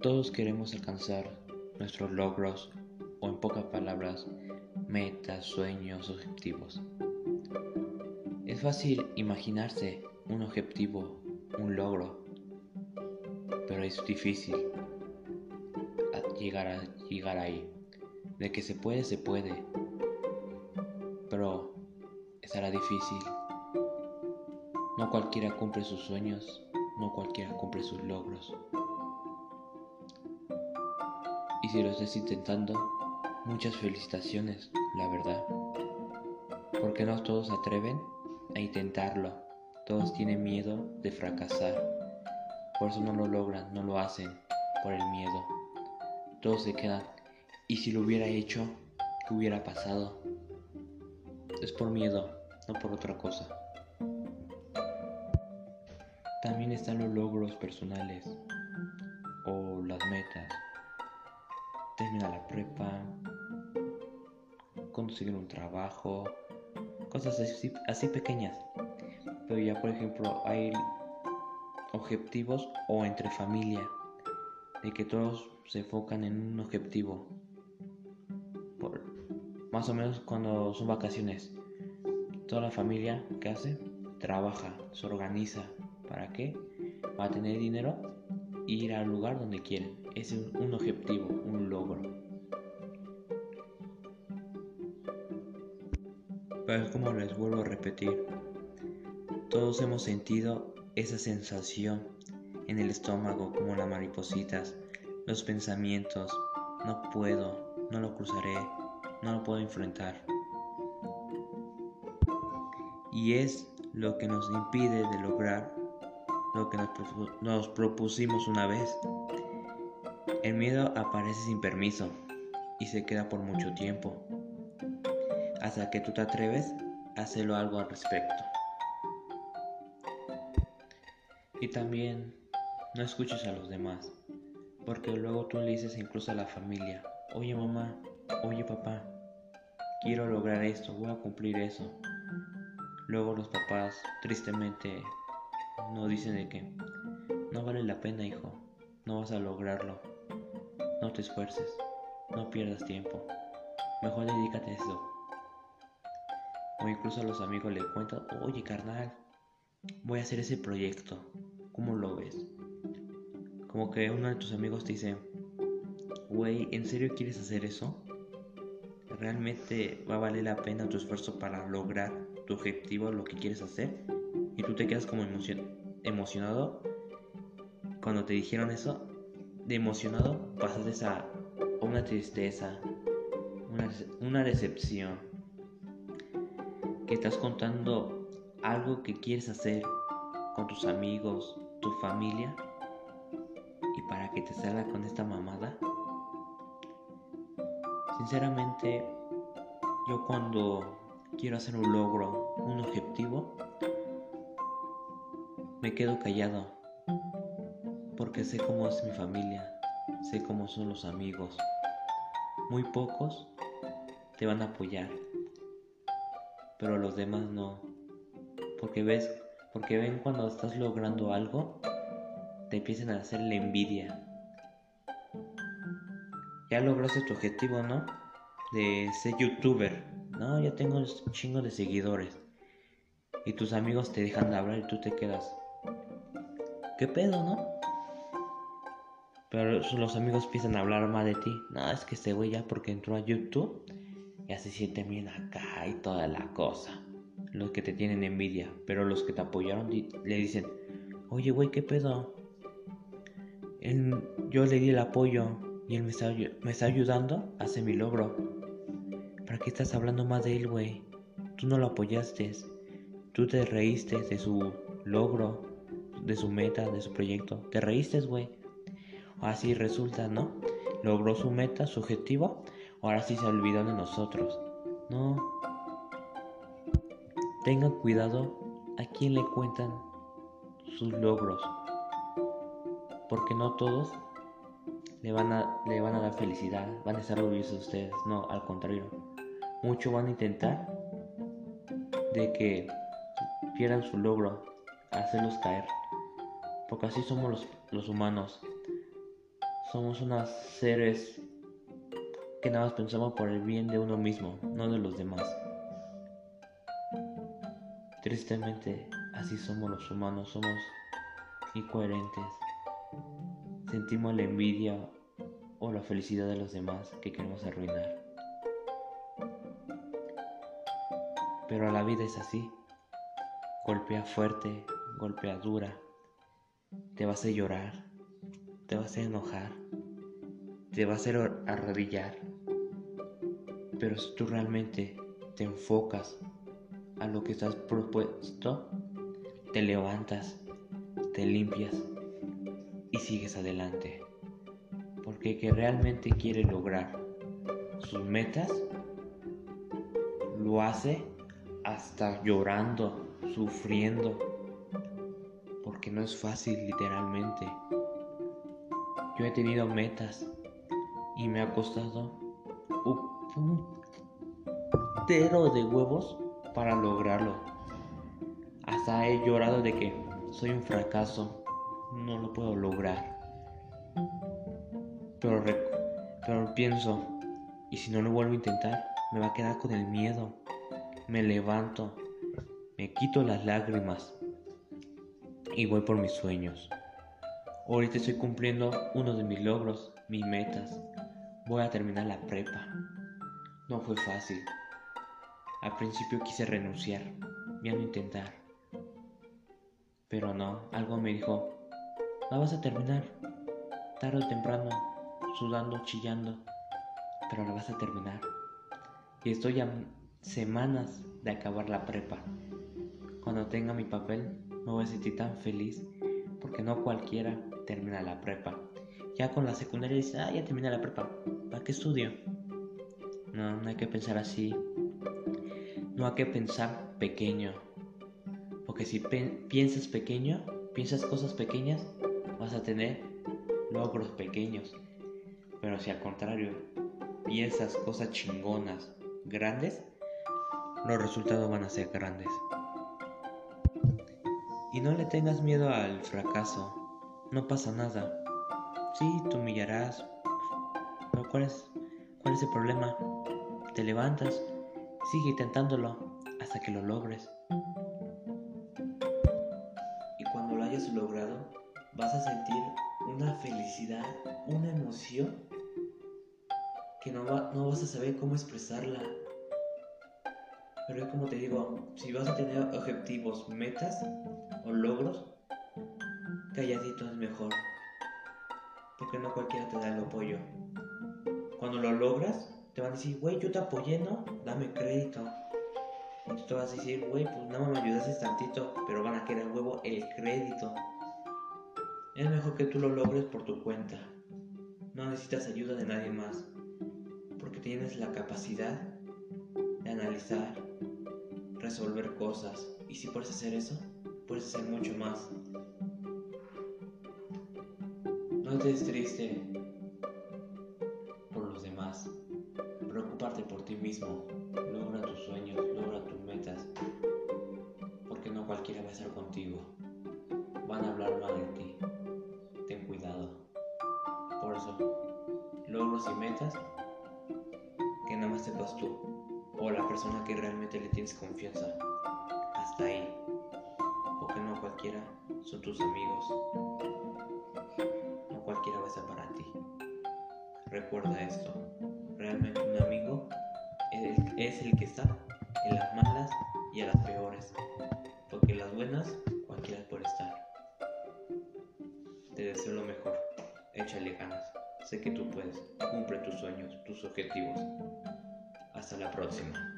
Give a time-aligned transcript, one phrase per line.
[0.00, 1.30] Todos queremos alcanzar
[1.78, 2.70] nuestros logros
[3.20, 4.26] o en pocas palabras,
[4.88, 6.82] metas, sueños, objetivos.
[8.46, 11.20] Es fácil imaginarse un objetivo,
[11.58, 12.24] un logro,
[13.68, 14.56] pero es difícil
[16.42, 17.68] llegar, a, llegar ahí.
[18.38, 19.64] De que se puede, se puede,
[21.30, 21.74] pero
[22.40, 23.18] estará difícil.
[24.98, 26.66] No cualquiera cumple sus sueños,
[26.98, 28.54] no cualquiera cumple sus logros.
[31.62, 32.74] Y si lo estás intentando,
[33.44, 35.44] muchas felicitaciones, la verdad.
[36.80, 38.00] Porque no todos atreven
[38.54, 39.32] a intentarlo.
[39.86, 41.74] Todos tienen miedo de fracasar.
[42.78, 44.28] Por eso no lo logran, no lo hacen,
[44.82, 45.44] por el miedo.
[46.40, 47.02] Todos se quedan.
[47.68, 48.66] ¿Y si lo hubiera hecho?
[49.26, 50.20] ¿Qué hubiera pasado?
[51.62, 52.30] Es por miedo,
[52.66, 53.61] no por otra cosa.
[56.42, 58.24] También están los logros personales
[59.46, 60.52] o las metas.
[61.96, 62.90] Terminar la prepa,
[64.90, 66.24] conseguir un trabajo,
[67.10, 67.38] cosas
[67.86, 68.58] así, pequeñas.
[69.46, 70.72] Pero ya por ejemplo hay
[71.92, 73.86] objetivos o entre familia,
[74.82, 77.24] de que todos se enfocan en un objetivo.
[78.80, 79.00] Por,
[79.70, 81.54] más o menos cuando son vacaciones,
[82.48, 83.78] toda la familia, ¿qué hace?
[84.18, 85.62] Trabaja, se organiza,
[86.08, 86.56] ¿Para qué?
[87.16, 87.96] Para tener dinero
[88.68, 89.96] e ir al lugar donde quieren.
[90.14, 92.00] Es un objetivo, un logro.
[96.66, 98.26] Pero es como les vuelvo a repetir.
[99.50, 102.06] Todos hemos sentido esa sensación
[102.68, 104.74] en el estómago como las maripositas,
[105.26, 106.32] los pensamientos,
[106.86, 108.54] no puedo, no lo cruzaré,
[109.22, 110.24] no lo puedo enfrentar.
[113.12, 115.81] Y es lo que nos impide de lograr
[116.54, 116.78] lo que
[117.40, 118.94] nos, propusimos una vez.
[120.42, 122.10] El miedo aparece sin permiso
[122.78, 124.26] y se queda por mucho tiempo,
[125.60, 126.72] hasta que tú te atreves
[127.16, 128.44] a hacerlo algo al respecto.
[131.60, 132.34] Y también
[132.96, 134.10] no escuches a los demás,
[134.84, 137.02] porque luego tú le dices incluso a la familia,
[137.34, 137.96] oye mamá,
[138.42, 139.02] oye papá,
[140.02, 141.88] quiero lograr esto, voy a cumplir eso.
[143.06, 145.02] Luego los papás tristemente
[145.92, 146.62] no dicen de que
[147.52, 148.58] no vale la pena, hijo,
[149.04, 150.00] no vas a lograrlo.
[151.02, 151.68] No te esfuerces,
[152.30, 153.26] no pierdas tiempo.
[154.02, 155.02] Mejor dedícate a eso.
[156.80, 159.12] O incluso a los amigos le cuentan, oye carnal,
[160.02, 161.18] voy a hacer ese proyecto.
[161.72, 162.46] ¿Cómo lo ves?
[163.68, 165.16] Como que uno de tus amigos te dice,
[166.30, 168.02] güey, ¿en serio quieres hacer eso?
[169.20, 172.12] ¿Realmente va a valer la pena tu esfuerzo para lograr
[172.46, 174.04] tu objetivo, lo que quieres hacer?
[174.56, 175.81] Y tú te quedas como emocionado
[178.02, 179.06] cuando te dijeron eso.
[179.66, 181.24] De emocionado pasas a
[181.80, 182.80] una tristeza,
[183.70, 183.90] una,
[184.20, 185.18] una decepción.
[187.06, 188.28] Que estás contando
[188.62, 189.82] algo que quieres hacer
[190.56, 192.54] con tus amigos, tu familia.
[193.96, 195.76] Y para que te salga con esta mamada.
[198.18, 199.04] Sinceramente,
[200.08, 200.98] yo cuando
[201.38, 203.56] quiero hacer un logro, un objetivo,
[205.82, 206.80] me quedo callado
[208.16, 209.68] porque sé cómo es mi familia,
[210.30, 211.56] sé cómo son los amigos.
[212.70, 213.48] Muy pocos
[214.38, 215.10] te van a apoyar,
[216.78, 217.82] pero los demás no.
[218.78, 219.28] Porque ves,
[219.72, 221.80] porque ven cuando estás logrando algo,
[222.70, 224.24] te empiezan a hacer la envidia.
[226.70, 228.06] Ya lograste tu objetivo, ¿no?
[228.72, 230.04] De ser youtuber.
[230.30, 232.38] No, ya tengo un chingo de seguidores.
[233.44, 235.52] Y tus amigos te dejan de hablar y tú te quedas.
[237.02, 237.58] ¿Qué pedo, no?
[239.50, 241.50] Pero los amigos empiezan a hablar más de ti.
[241.70, 243.82] No, es que este güey ya porque entró a YouTube
[244.46, 247.02] ya se siente bien acá y toda la cosa.
[247.50, 248.72] Los que te tienen envidia.
[248.86, 250.64] Pero los que te apoyaron le dicen,
[251.28, 252.36] oye güey, ¿qué pedo?
[254.50, 255.58] yo le di el apoyo
[255.88, 256.32] y él me está,
[256.62, 257.52] me está ayudando
[257.84, 258.36] mi logro.
[259.44, 261.02] ¿Para qué estás hablando más de él, güey?
[261.56, 262.52] Tú no lo apoyaste.
[263.32, 264.72] Tú te reíste de su
[265.04, 265.71] logro
[266.22, 267.56] de su meta, de su proyecto.
[267.70, 268.48] Te reíste, güey.
[269.40, 270.52] Así resulta, ¿no?
[271.02, 272.62] Logró su meta, su objetivo.
[273.02, 274.58] Ahora sí se olvidó de nosotros.
[275.10, 275.36] No.
[277.64, 278.56] Tengan cuidado
[278.98, 279.92] a quien le cuentan
[280.98, 281.60] sus logros.
[283.28, 284.12] Porque no todos
[285.22, 288.12] le van a, le dar felicidad, van a estar orgullosos de ustedes.
[288.26, 289.10] No, al contrario.
[289.82, 290.86] Muchos van a intentar
[292.34, 292.86] de que
[293.74, 294.62] pierdan su logro,
[295.10, 295.84] hacerlos caer
[296.92, 298.60] porque así somos los, los humanos.
[299.90, 301.40] Somos unos seres
[302.60, 305.40] que nada más pensamos por el bien de uno mismo, no de los demás.
[308.22, 310.76] Tristemente, así somos los humanos, somos
[311.72, 312.44] incoherentes.
[313.90, 314.94] Sentimos la envidia
[315.78, 318.22] o la felicidad de los demás que queremos arruinar.
[321.70, 322.70] Pero la vida es así.
[323.86, 324.84] Golpea fuerte,
[325.18, 325.96] golpea dura.
[327.14, 328.04] Te va a llorar,
[328.86, 329.72] te va a enojar,
[330.92, 332.36] te va a arrodillar.
[333.98, 335.16] Pero si tú realmente
[335.56, 336.38] te enfocas
[337.20, 338.88] a lo que estás propuesto,
[339.72, 340.58] te levantas,
[341.34, 341.94] te limpias
[343.10, 344.20] y sigues adelante.
[345.24, 347.12] Porque el que realmente quiere lograr
[348.00, 348.70] sus metas,
[350.58, 351.24] lo hace
[351.84, 354.51] hasta llorando, sufriendo,
[355.82, 357.66] porque no es fácil literalmente.
[359.38, 360.46] Yo he tenido metas
[361.36, 362.38] y me ha costado
[363.56, 364.02] un
[365.16, 366.38] putero de huevos
[366.74, 367.54] para lograrlo.
[368.86, 371.64] Hasta he llorado de que soy un fracaso,
[372.14, 373.38] no lo puedo lograr.
[375.40, 375.64] Pero,
[376.46, 377.26] pero pienso,
[377.90, 379.04] ¿y si no lo vuelvo a intentar?
[379.32, 380.62] Me va a quedar con el miedo
[381.28, 382.14] me levanto,
[382.98, 384.34] me quito las lágrimas
[385.76, 386.88] y voy por mis sueños.
[387.88, 391.00] Ahorita estoy cumpliendo uno de mis logros, mis metas.
[391.66, 392.86] Voy a terminar la prepa.
[393.88, 394.58] No fue fácil.
[395.82, 397.22] Al principio quise renunciar,
[397.82, 398.52] ya no intentar.
[400.28, 401.68] Pero no, algo me dijo,
[402.50, 403.22] la vas a terminar,
[404.20, 404.90] tarde o temprano,
[405.58, 406.56] sudando, chillando,
[407.50, 408.40] pero la vas a terminar.
[409.44, 409.88] Y estoy ya
[410.40, 412.38] semanas de acabar la prepa.
[413.42, 416.02] Cuando tenga mi papel me voy a sentir tan feliz
[416.60, 418.78] porque no cualquiera termina la prepa.
[419.36, 421.30] Ya con la secundaria dice, ah, ya termina la prepa,
[421.70, 422.32] ¿para qué estudio?
[423.52, 424.74] No, no hay que pensar así.
[426.14, 427.72] No hay que pensar pequeño.
[428.86, 430.64] Porque si piensas pequeño,
[430.94, 432.06] piensas cosas pequeñas,
[432.58, 433.22] vas a tener
[433.90, 434.94] logros pequeños.
[435.80, 436.72] Pero si al contrario,
[437.44, 439.12] piensas cosas chingonas,
[439.44, 440.02] grandes,
[441.06, 442.48] los resultados van a ser grandes.
[444.92, 446.94] Y no le tengas miedo al fracaso,
[447.50, 448.30] no pasa nada.
[449.14, 450.22] Sí, te humillarás,
[451.32, 451.90] pero ¿cuál es,
[452.42, 453.16] cuál es el problema?
[453.94, 454.60] Te levantas,
[455.30, 457.50] sigue intentándolo hasta que lo logres.
[460.38, 461.72] Y cuando lo hayas logrado,
[462.12, 462.82] vas a sentir
[463.34, 464.26] una felicidad,
[464.66, 465.56] una emoción
[467.22, 469.22] que no, no vas a saber cómo expresarla
[471.12, 474.24] pero es como te digo, si vas a tener objetivos, metas
[474.84, 475.44] o logros,
[476.74, 477.70] calladito es mejor.
[479.18, 480.58] Porque no cualquiera te da el apoyo.
[481.78, 484.44] Cuando lo logras, te van a decir, güey, yo te apoyé, ¿no?
[484.64, 485.44] Dame crédito.
[486.46, 489.36] Y tú te vas a decir, güey, pues nada más me ayudaste tantito, pero van
[489.36, 490.92] a querer huevo el crédito.
[492.34, 494.18] Es mejor que tú lo logres por tu cuenta.
[495.14, 496.64] No necesitas ayuda de nadie más.
[497.60, 499.00] Porque tienes la capacidad
[500.00, 500.74] de analizar,
[501.78, 502.88] resolver cosas.
[503.08, 503.98] Y si puedes hacer eso,
[504.52, 505.50] puedes hacer mucho más.
[508.62, 509.62] No estés triste
[511.54, 512.28] por los demás.
[513.08, 514.44] Preocuparte por ti mismo.
[514.74, 516.86] Logra tus sueños, logra tus metas.
[518.28, 519.86] Porque no cualquiera va a estar contigo.
[520.86, 521.96] Van a hablar mal de ti.
[522.88, 523.48] Ten cuidado.
[524.60, 524.98] Por eso,
[525.88, 526.74] logros y metas
[528.28, 529.18] que nada más sepas tú
[529.78, 531.86] o la persona que realmente le tienes confianza.
[532.74, 533.51] Hasta ahí.
[534.56, 535.22] No cualquiera
[535.64, 536.44] son tus amigos.
[538.50, 539.64] No cualquiera va a ser para ti.
[540.86, 541.72] Recuerda esto.
[542.36, 543.48] Realmente un amigo
[544.58, 545.24] es el que está
[545.86, 546.50] en las malas
[546.94, 547.72] y en las peores.
[548.50, 550.54] Porque en las buenas cualquiera puede estar.
[552.54, 553.38] Te deseo lo mejor.
[553.94, 554.62] Échale ganas.
[555.04, 555.78] Sé que tú puedes.
[556.10, 557.78] Cumple tus sueños, tus objetivos.
[558.94, 559.91] Hasta la próxima.